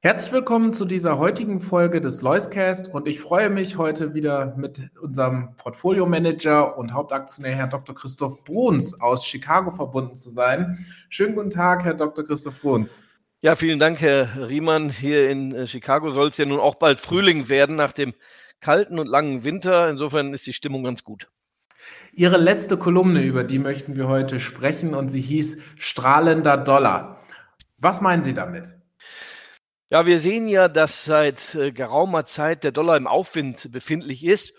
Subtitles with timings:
[0.00, 4.80] Herzlich willkommen zu dieser heutigen Folge des Loiscast und ich freue mich heute wieder mit
[5.00, 7.96] unserem Portfolio-Manager und Hauptaktionär Herr Dr.
[7.96, 10.86] Christoph Bruns aus Chicago verbunden zu sein.
[11.08, 12.24] Schönen guten Tag, Herr Dr.
[12.24, 13.02] Christoph Bruns.
[13.40, 14.88] Ja, vielen Dank, Herr Riemann.
[14.88, 18.14] Hier in äh, Chicago soll es ja nun auch bald Frühling werden nach dem
[18.60, 19.90] kalten und langen Winter.
[19.90, 21.28] Insofern ist die Stimmung ganz gut.
[22.12, 27.20] Ihre letzte Kolumne, über die möchten wir heute sprechen und sie hieß Strahlender Dollar.
[27.80, 28.77] Was meinen Sie damit?
[29.90, 34.52] Ja, wir sehen ja, dass seit äh, geraumer Zeit der Dollar im Aufwind befindlich ist.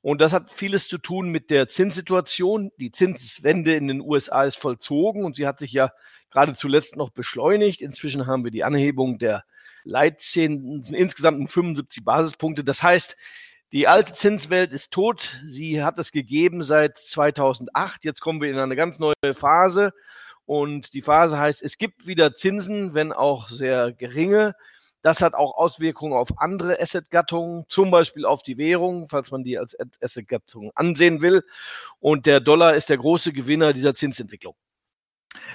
[0.00, 2.70] Und das hat vieles zu tun mit der Zinssituation.
[2.78, 5.90] Die Zinswende in den USA ist vollzogen und sie hat sich ja
[6.30, 7.80] gerade zuletzt noch beschleunigt.
[7.80, 9.42] Inzwischen haben wir die Anhebung der
[9.82, 12.62] Leitzinsen insgesamt um 75 Basispunkte.
[12.62, 13.16] Das heißt,
[13.72, 15.40] die alte Zinswelt ist tot.
[15.44, 18.04] Sie hat es gegeben seit 2008.
[18.04, 19.90] Jetzt kommen wir in eine ganz neue Phase.
[20.44, 24.54] Und die Phase heißt, es gibt wieder Zinsen, wenn auch sehr geringe.
[25.06, 29.56] Das hat auch Auswirkungen auf andere Assetgattungen, zum Beispiel auf die Währung, falls man die
[29.56, 31.44] als Assetgattung ansehen will.
[32.00, 34.56] Und der Dollar ist der große Gewinner dieser Zinsentwicklung.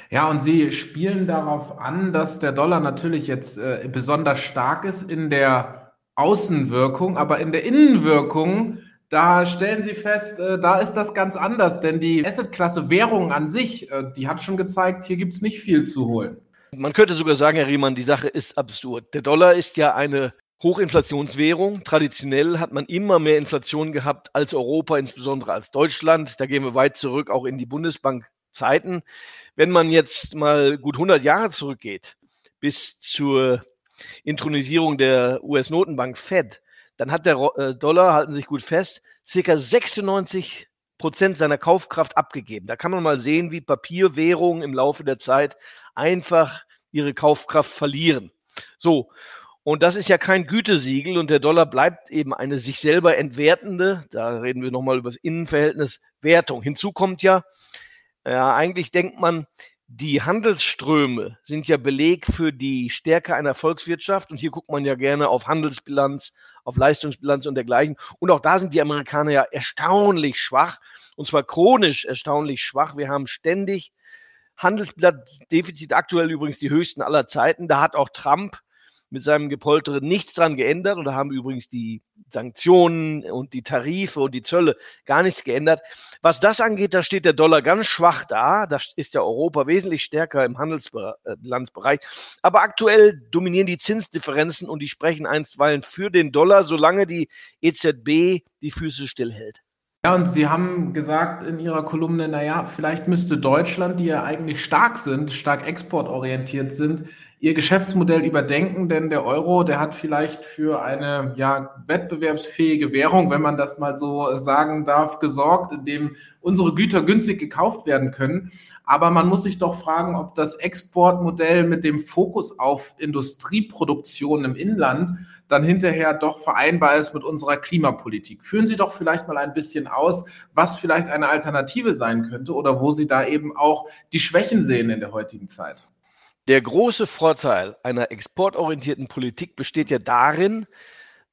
[0.09, 5.11] Ja, und Sie spielen darauf an, dass der Dollar natürlich jetzt äh, besonders stark ist
[5.11, 8.77] in der Außenwirkung, aber in der Innenwirkung,
[9.09, 13.49] da stellen Sie fest, äh, da ist das ganz anders, denn die Assetklasse Währung an
[13.49, 16.37] sich, äh, die hat schon gezeigt, hier gibt es nicht viel zu holen.
[16.77, 19.13] Man könnte sogar sagen, Herr Riemann, die Sache ist absurd.
[19.13, 20.33] Der Dollar ist ja eine
[20.63, 21.83] Hochinflationswährung.
[21.83, 26.39] Traditionell hat man immer mehr Inflation gehabt als Europa, insbesondere als Deutschland.
[26.39, 29.03] Da gehen wir weit zurück, auch in die Bundesbankzeiten.
[29.57, 32.15] Wenn man jetzt mal gut 100 Jahre zurückgeht,
[32.61, 33.65] bis zur
[34.23, 36.61] Intronisierung der US-Notenbank Fed,
[36.95, 40.69] dann hat der äh, Dollar, halten Sie sich gut fest, circa 96
[41.01, 42.67] Prozent seiner Kaufkraft abgegeben.
[42.67, 45.57] Da kann man mal sehen, wie Papierwährungen im Laufe der Zeit
[45.95, 48.31] einfach ihre Kaufkraft verlieren.
[48.77, 49.09] So.
[49.63, 54.03] Und das ist ja kein Gütesiegel und der Dollar bleibt eben eine sich selber entwertende,
[54.11, 56.61] da reden wir nochmal über das Innenverhältnis, Wertung.
[56.61, 57.43] Hinzu kommt ja,
[58.25, 59.47] ja, eigentlich denkt man,
[59.93, 64.31] die Handelsströme sind ja Beleg für die Stärke einer Volkswirtschaft.
[64.31, 66.31] Und hier guckt man ja gerne auf Handelsbilanz,
[66.63, 67.97] auf Leistungsbilanz und dergleichen.
[68.19, 70.79] Und auch da sind die Amerikaner ja erstaunlich schwach.
[71.17, 72.95] Und zwar chronisch erstaunlich schwach.
[72.95, 73.91] Wir haben ständig
[74.55, 77.67] Handelsbilanzdefizit, aktuell übrigens die höchsten aller Zeiten.
[77.67, 78.59] Da hat auch Trump
[79.11, 84.21] mit seinem Gepoltere nichts dran geändert und da haben übrigens die Sanktionen und die Tarife
[84.21, 85.81] und die Zölle gar nichts geändert.
[86.21, 88.65] Was das angeht, da steht der Dollar ganz schwach da.
[88.65, 91.99] Da ist ja Europa wesentlich stärker im Handelsbilanzbereich.
[92.41, 97.27] Aber aktuell dominieren die Zinsdifferenzen und die sprechen einstweilen für den Dollar, solange die
[97.61, 99.61] EZB die Füße stillhält.
[100.03, 104.63] Ja, und Sie haben gesagt in Ihrer Kolumne, naja, vielleicht müsste Deutschland, die ja eigentlich
[104.63, 107.09] stark sind, stark exportorientiert sind,
[107.41, 113.41] ihr Geschäftsmodell überdenken, denn der Euro, der hat vielleicht für eine ja, wettbewerbsfähige Währung, wenn
[113.41, 118.51] man das mal so sagen darf, gesorgt, indem unsere Güter günstig gekauft werden können.
[118.83, 124.55] Aber man muss sich doch fragen, ob das Exportmodell mit dem Fokus auf Industrieproduktion im
[124.55, 128.43] Inland dann hinterher doch vereinbar ist mit unserer Klimapolitik.
[128.45, 132.79] Führen Sie doch vielleicht mal ein bisschen aus, was vielleicht eine Alternative sein könnte oder
[132.79, 135.87] wo Sie da eben auch die Schwächen sehen in der heutigen Zeit.
[136.47, 140.65] Der große Vorteil einer exportorientierten Politik besteht ja darin,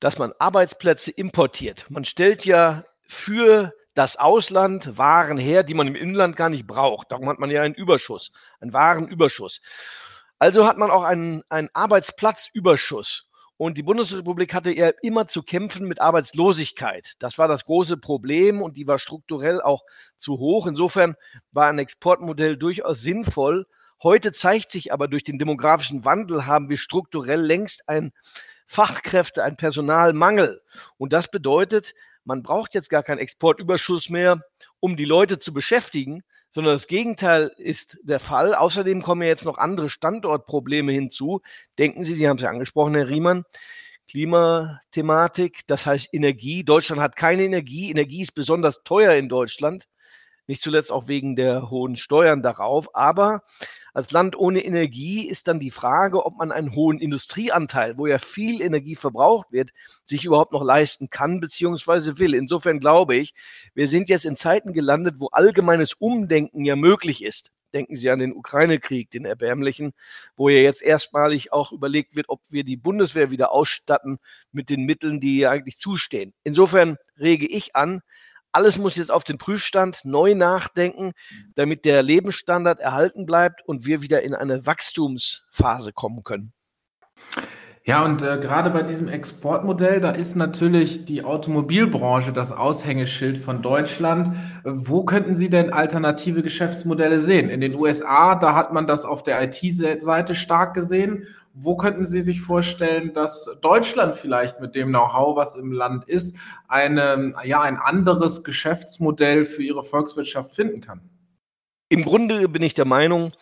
[0.00, 1.86] dass man Arbeitsplätze importiert.
[1.88, 7.10] Man stellt ja für das Ausland Waren her, die man im Inland gar nicht braucht.
[7.10, 9.62] Darum hat man ja einen Überschuss, einen Warenüberschuss.
[10.38, 13.28] Also hat man auch einen, einen Arbeitsplatzüberschuss.
[13.56, 17.14] Und die Bundesrepublik hatte ja immer zu kämpfen mit Arbeitslosigkeit.
[17.18, 19.82] Das war das große Problem und die war strukturell auch
[20.14, 20.68] zu hoch.
[20.68, 21.16] Insofern
[21.50, 23.66] war ein Exportmodell durchaus sinnvoll,
[24.02, 28.12] Heute zeigt sich aber durch den demografischen Wandel haben wir strukturell längst ein
[28.66, 30.60] Fachkräfte, ein Personalmangel.
[30.98, 34.42] Und das bedeutet, man braucht jetzt gar keinen Exportüberschuss mehr,
[34.80, 38.54] um die Leute zu beschäftigen, sondern das Gegenteil ist der Fall.
[38.54, 41.40] Außerdem kommen jetzt noch andere Standortprobleme hinzu.
[41.78, 43.44] Denken Sie, Sie haben es ja angesprochen, Herr Riemann,
[44.08, 46.64] Klimathematik, das heißt Energie.
[46.64, 47.90] Deutschland hat keine Energie.
[47.90, 49.84] Energie ist besonders teuer in Deutschland.
[50.48, 52.94] Nicht zuletzt auch wegen der hohen Steuern darauf.
[52.96, 53.42] Aber
[53.92, 58.18] als Land ohne Energie ist dann die Frage, ob man einen hohen Industrieanteil, wo ja
[58.18, 59.70] viel Energie verbraucht wird,
[60.04, 62.18] sich überhaupt noch leisten kann bzw.
[62.18, 62.34] will.
[62.34, 63.34] Insofern glaube ich,
[63.74, 67.52] wir sind jetzt in Zeiten gelandet, wo allgemeines Umdenken ja möglich ist.
[67.74, 69.92] Denken Sie an den Ukraine-Krieg, den erbärmlichen,
[70.36, 74.18] wo ja jetzt erstmalig auch überlegt wird, ob wir die Bundeswehr wieder ausstatten
[74.52, 76.32] mit den Mitteln, die ihr eigentlich zustehen.
[76.44, 78.00] Insofern rege ich an,
[78.58, 81.12] alles muss jetzt auf den Prüfstand neu nachdenken,
[81.54, 86.52] damit der Lebensstandard erhalten bleibt und wir wieder in eine Wachstumsphase kommen können.
[87.84, 93.62] Ja, und äh, gerade bei diesem Exportmodell, da ist natürlich die Automobilbranche das Aushängeschild von
[93.62, 94.34] Deutschland.
[94.64, 97.48] Wo könnten Sie denn alternative Geschäftsmodelle sehen?
[97.50, 101.28] In den USA, da hat man das auf der IT-Seite stark gesehen.
[101.60, 106.36] Wo könnten Sie sich vorstellen, dass Deutschland vielleicht mit dem Know-how, was im Land ist,
[106.68, 111.00] eine, ja, ein anderes Geschäftsmodell für Ihre Volkswirtschaft finden kann?
[111.88, 113.32] Im Grunde bin ich der Meinung,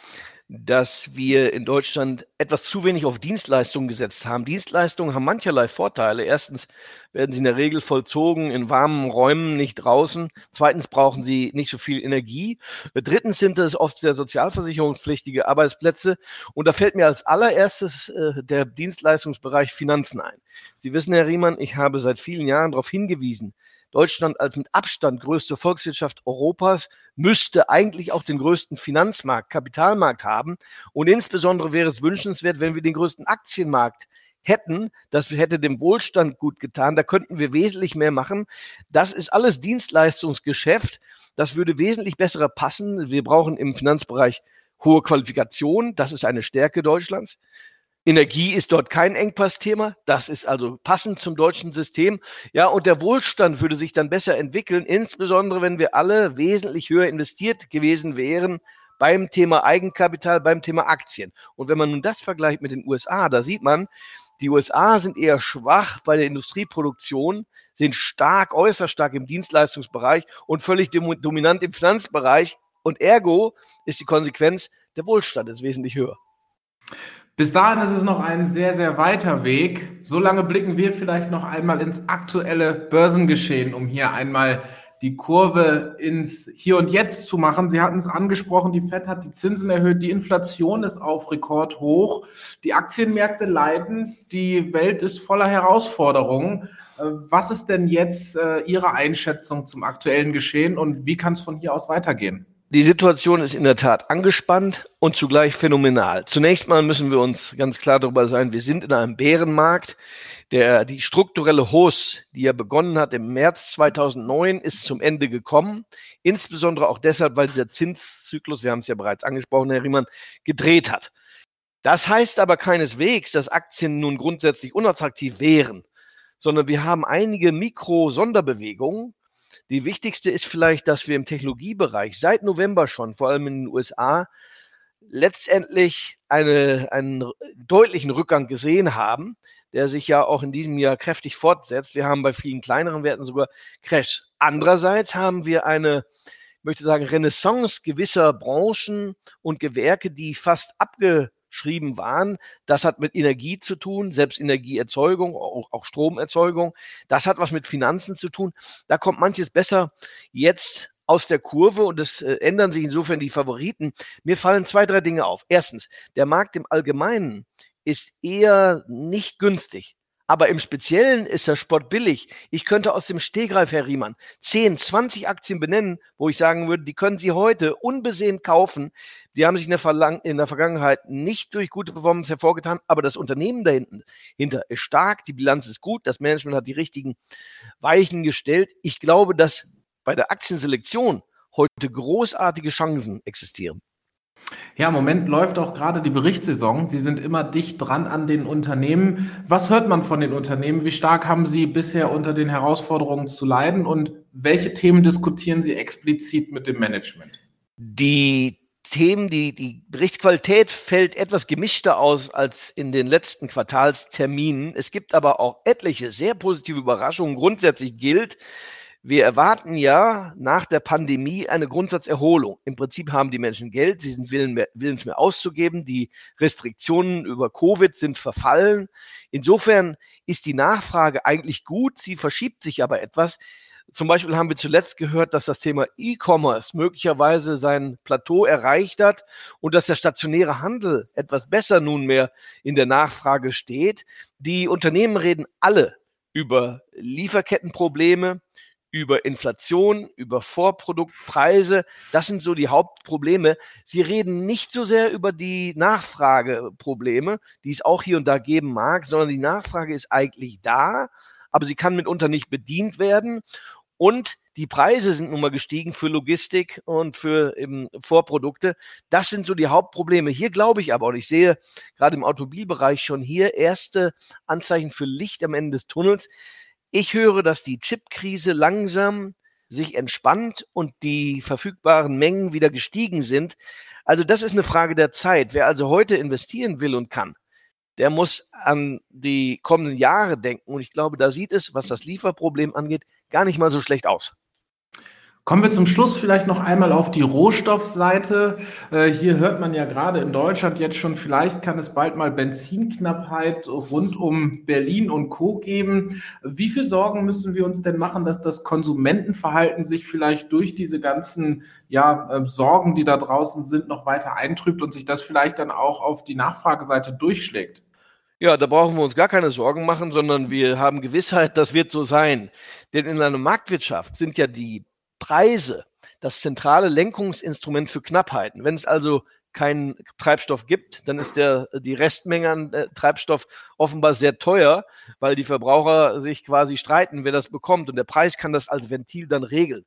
[0.49, 4.45] dass wir in Deutschland etwas zu wenig auf Dienstleistungen gesetzt haben.
[4.45, 6.23] Dienstleistungen haben mancherlei Vorteile.
[6.23, 6.69] Erstens
[7.13, 10.29] werden sie in der Regel vollzogen in warmen Räumen, nicht draußen.
[10.53, 12.59] Zweitens brauchen sie nicht so viel Energie.
[12.95, 16.17] Drittens sind es oft sehr sozialversicherungspflichtige Arbeitsplätze.
[16.55, 20.39] Und da fällt mir als allererstes äh, der Dienstleistungsbereich Finanzen ein.
[20.79, 23.53] Sie wissen, Herr Riemann, ich habe seit vielen Jahren darauf hingewiesen,
[23.97, 30.59] Deutschland als mit Abstand größte Volkswirtschaft Europas müsste eigentlich auch den größten Finanzmarkt, Kapitalmarkt haben.
[30.93, 34.07] Und insbesondere wäre es wünschenswert, wenn wir den größten Aktienmarkt
[34.43, 38.45] hätten, das hätte dem Wohlstand gut getan, da könnten wir wesentlich mehr machen.
[38.91, 41.01] Das ist alles Dienstleistungsgeschäft.
[41.35, 43.11] Das würde wesentlich besser passen.
[43.11, 44.43] Wir brauchen im Finanzbereich
[44.85, 45.95] hohe Qualifikation.
[45.95, 47.39] Das ist eine Stärke Deutschlands.
[48.07, 49.97] Energie ist dort kein Engpassthema.
[50.05, 52.21] Das ist also passend zum deutschen System.
[52.53, 57.09] Ja, und der Wohlstand würde sich dann besser entwickeln, insbesondere wenn wir alle wesentlich höher
[57.09, 58.61] investiert gewesen wären
[59.01, 61.33] beim Thema Eigenkapital, beim Thema Aktien.
[61.57, 63.89] Und wenn man nun das vergleicht mit den USA, da sieht man,
[64.41, 67.45] die USA sind eher schwach bei der Industrieproduktion,
[67.75, 72.57] sind stark, äußerst stark im Dienstleistungsbereich und völlig dominant im Finanzbereich.
[72.85, 76.17] Und ergo ist die Konsequenz, der Wohlstand ist wesentlich höher.
[77.39, 79.99] Bis dahin ist es noch ein sehr, sehr weiter Weg.
[80.01, 84.63] Solange blicken wir vielleicht noch einmal ins aktuelle Börsengeschehen, um hier einmal
[85.03, 87.69] die Kurve ins Hier und Jetzt zu machen.
[87.69, 91.79] Sie hatten es angesprochen, die Fed hat die Zinsen erhöht, die Inflation ist auf Rekord
[91.79, 92.27] hoch,
[92.65, 96.71] die Aktienmärkte leiden, die Welt ist voller Herausforderungen.
[96.99, 101.43] Äh, was ist denn jetzt äh, Ihre Einschätzung zum aktuellen Geschehen und wie kann es
[101.43, 102.47] von hier aus weitergehen?
[102.71, 106.25] Die Situation ist in der Tat angespannt und zugleich phänomenal.
[106.25, 109.97] Zunächst mal müssen wir uns ganz klar darüber sein, wir sind in einem Bärenmarkt.
[110.51, 115.85] Der, die strukturelle Hoss, die ja begonnen hat im März 2009, ist zum Ende gekommen.
[116.25, 120.07] Insbesondere auch deshalb, weil dieser Zinszyklus, wir haben es ja bereits angesprochen, Herr Riemann,
[120.43, 121.13] gedreht hat.
[121.83, 125.85] Das heißt aber keineswegs, dass Aktien nun grundsätzlich unattraktiv wären,
[126.41, 129.15] sondern wir haben einige Mikro-Sonderbewegungen,
[129.71, 133.69] die wichtigste ist vielleicht, dass wir im Technologiebereich seit November schon, vor allem in den
[133.69, 134.27] USA,
[135.11, 137.25] letztendlich eine, einen
[137.57, 139.37] deutlichen Rückgang gesehen haben,
[139.73, 141.95] der sich ja auch in diesem Jahr kräftig fortsetzt.
[141.95, 143.49] Wir haben bei vielen kleineren Werten sogar
[143.83, 144.23] Crash.
[144.39, 151.31] Andererseits haben wir eine, ich möchte sagen, Renaissance gewisser Branchen und Gewerke, die fast abge
[151.51, 152.39] geschrieben waren.
[152.67, 156.75] Das hat mit Energie zu tun, selbst Energieerzeugung, auch, auch Stromerzeugung.
[157.09, 158.53] Das hat was mit Finanzen zu tun.
[158.89, 159.93] Da kommt manches besser
[160.33, 163.93] jetzt aus der Kurve und es äh, ändern sich insofern die Favoriten.
[164.25, 165.45] Mir fallen zwei, drei Dinge auf.
[165.49, 167.47] Erstens, der Markt im Allgemeinen
[167.85, 169.96] ist eher nicht günstig.
[170.27, 172.29] Aber im Speziellen ist der Sport billig.
[172.51, 176.85] Ich könnte aus dem Stegreif, Herr Riemann, 10, 20 Aktien benennen, wo ich sagen würde,
[176.85, 178.91] die können Sie heute unbesehen kaufen.
[179.37, 183.03] Die haben sich in der, Verlang in der Vergangenheit nicht durch gute Performance hervorgetan, aber
[183.03, 187.17] das Unternehmen dahinter ist stark, die Bilanz ist gut, das Management hat die richtigen
[187.79, 188.73] Weichen gestellt.
[188.83, 189.69] Ich glaube, dass
[190.03, 191.23] bei der Aktienselektion
[191.57, 193.81] heute großartige Chancen existieren.
[194.77, 196.89] Ja, im Moment läuft auch gerade die Berichtssaison.
[196.89, 199.31] Sie sind immer dicht dran an den Unternehmen.
[199.49, 200.85] Was hört man von den Unternehmen?
[200.85, 205.75] Wie stark haben Sie bisher unter den Herausforderungen zu leiden und welche Themen diskutieren Sie
[205.75, 207.33] explizit mit dem Management?
[207.79, 208.59] Die
[208.91, 214.75] Themen, die, die Berichtsqualität fällt etwas gemischter aus als in den letzten Quartalsterminen.
[214.77, 217.35] Es gibt aber auch etliche sehr positive Überraschungen.
[217.35, 218.37] Grundsätzlich gilt,
[219.09, 222.59] wir erwarten ja nach der Pandemie eine Grundsatzerholung.
[222.65, 226.11] Im Prinzip haben die Menschen Geld, sie sind willens mehr auszugeben, die
[226.41, 228.89] Restriktionen über Covid sind verfallen.
[229.31, 229.97] Insofern
[230.27, 233.39] ist die Nachfrage eigentlich gut, sie verschiebt sich aber etwas.
[233.93, 239.25] Zum Beispiel haben wir zuletzt gehört, dass das Thema E-Commerce möglicherweise sein Plateau erreicht hat
[239.61, 242.33] und dass der stationäre Handel etwas besser nunmehr
[242.65, 244.05] in der Nachfrage steht.
[244.41, 245.95] Die Unternehmen reden alle
[246.33, 248.41] über Lieferkettenprobleme,
[249.01, 251.85] über Inflation, über Vorproduktpreise.
[252.13, 253.57] Das sind so die Hauptprobleme.
[253.85, 258.73] Sie reden nicht so sehr über die Nachfrageprobleme, die es auch hier und da geben
[258.73, 261.09] mag, sondern die Nachfrage ist eigentlich da,
[261.51, 263.43] aber sie kann mitunter nicht bedient werden.
[263.99, 268.75] Und die Preise sind nun mal gestiegen für Logistik und für eben Vorprodukte.
[269.11, 270.31] Das sind so die Hauptprobleme.
[270.31, 271.59] Hier glaube ich aber, und ich sehe
[271.97, 274.13] gerade im Automobilbereich schon hier erste
[274.47, 276.29] Anzeichen für Licht am Ende des Tunnels.
[276.99, 279.35] Ich höre, dass die Chipkrise langsam
[279.69, 283.59] sich entspannt und die verfügbaren Mengen wieder gestiegen sind.
[284.07, 285.53] Also das ist eine Frage der Zeit.
[285.53, 287.35] Wer also heute investieren will und kann,
[287.99, 290.73] der muss an die kommenden Jahre denken.
[290.73, 294.07] Und ich glaube, da sieht es, was das Lieferproblem angeht, gar nicht mal so schlecht
[294.07, 294.33] aus.
[295.49, 298.57] Kommen wir zum Schluss vielleicht noch einmal auf die Rohstoffseite.
[298.91, 302.33] Äh, hier hört man ja gerade in Deutschland jetzt schon, vielleicht kann es bald mal
[302.33, 306.21] Benzinknappheit rund um Berlin und Co geben.
[306.43, 310.99] Wie viel Sorgen müssen wir uns denn machen, dass das Konsumentenverhalten sich vielleicht durch diese
[310.99, 315.61] ganzen ja, äh, Sorgen, die da draußen sind, noch weiter eintrübt und sich das vielleicht
[315.61, 317.85] dann auch auf die Nachfrageseite durchschlägt?
[318.41, 321.93] Ja, da brauchen wir uns gar keine Sorgen machen, sondern wir haben Gewissheit, das wird
[321.93, 322.51] so sein.
[322.95, 324.85] Denn in einer Marktwirtschaft sind ja die
[325.19, 325.85] Preise
[326.21, 328.65] das zentrale Lenkungsinstrument für Knappheiten.
[328.65, 333.47] Wenn es also keinen Treibstoff gibt, dann ist der, die Restmenge an äh, Treibstoff
[333.79, 334.85] offenbar sehr teuer,
[335.19, 337.89] weil die Verbraucher sich quasi streiten, wer das bekommt.
[337.89, 339.87] Und der Preis kann das als Ventil dann regeln.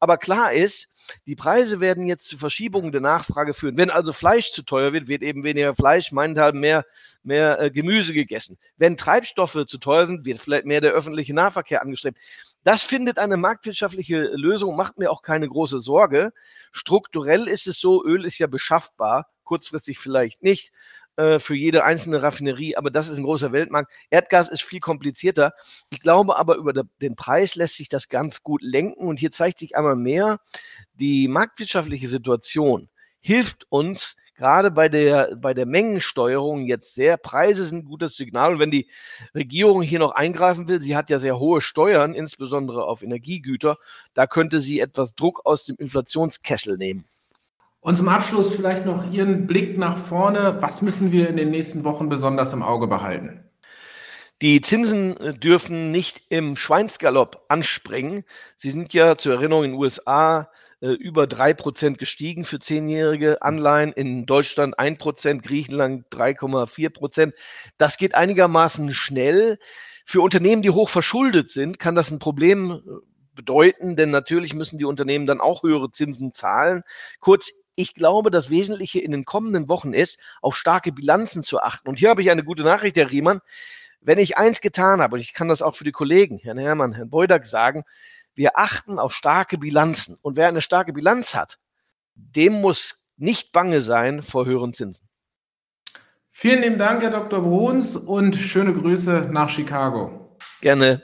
[0.00, 0.88] Aber klar ist,
[1.26, 3.76] die Preise werden jetzt zu Verschiebungen der Nachfrage führen.
[3.76, 6.84] Wenn also Fleisch zu teuer wird, wird eben weniger Fleisch, meinethalben mehr,
[7.24, 8.56] mehr äh, Gemüse gegessen.
[8.76, 12.18] Wenn Treibstoffe zu teuer sind, wird vielleicht mehr der öffentliche Nahverkehr angestrebt.
[12.68, 16.34] Das findet eine marktwirtschaftliche Lösung, macht mir auch keine große Sorge.
[16.70, 20.70] Strukturell ist es so, Öl ist ja beschaffbar, kurzfristig vielleicht nicht.
[21.16, 23.90] Äh, für jede einzelne Raffinerie, aber das ist ein großer Weltmarkt.
[24.10, 25.54] Erdgas ist viel komplizierter.
[25.88, 29.60] Ich glaube aber, über den Preis lässt sich das ganz gut lenken und hier zeigt
[29.60, 30.36] sich einmal mehr,
[30.92, 37.18] die marktwirtschaftliche Situation hilft uns, gerade bei der, bei der Mengensteuerung jetzt sehr.
[37.18, 38.54] Preise sind ein gutes Signal.
[38.54, 38.88] Und wenn die
[39.34, 43.76] Regierung hier noch eingreifen will, sie hat ja sehr hohe Steuern, insbesondere auf Energiegüter,
[44.14, 47.04] da könnte sie etwas Druck aus dem Inflationskessel nehmen.
[47.80, 50.58] Und zum Abschluss vielleicht noch Ihren Blick nach vorne.
[50.60, 53.44] Was müssen wir in den nächsten Wochen besonders im Auge behalten?
[54.40, 58.24] Die Zinsen äh, dürfen nicht im Schweinsgalopp anspringen.
[58.56, 60.48] Sie sind ja zur Erinnerung in den USA
[60.80, 67.34] äh, über drei Prozent gestiegen für zehnjährige Anleihen, in Deutschland ein Prozent, Griechenland 3,4 Prozent.
[67.78, 69.58] Das geht einigermaßen schnell.
[70.04, 72.78] Für Unternehmen, die hoch verschuldet sind, kann das ein Problem äh,
[73.34, 76.82] bedeuten, denn natürlich müssen die Unternehmen dann auch höhere Zinsen zahlen.
[77.20, 81.88] Kurz, ich glaube, das Wesentliche in den kommenden Wochen ist, auf starke Bilanzen zu achten.
[81.88, 83.40] Und hier habe ich eine gute Nachricht, Herr Riemann.
[84.00, 86.92] Wenn ich eins getan habe, und ich kann das auch für die Kollegen, Herrn Herrmann,
[86.92, 87.84] Herrn Beudak sagen,
[88.38, 90.16] wir achten auf starke Bilanzen.
[90.22, 91.58] Und wer eine starke Bilanz hat,
[92.14, 95.08] dem muss nicht bange sein vor höheren Zinsen.
[96.28, 97.42] Vielen lieben Dank, Herr Dr.
[97.42, 100.36] Bruns, und schöne Grüße nach Chicago.
[100.60, 101.02] Gerne.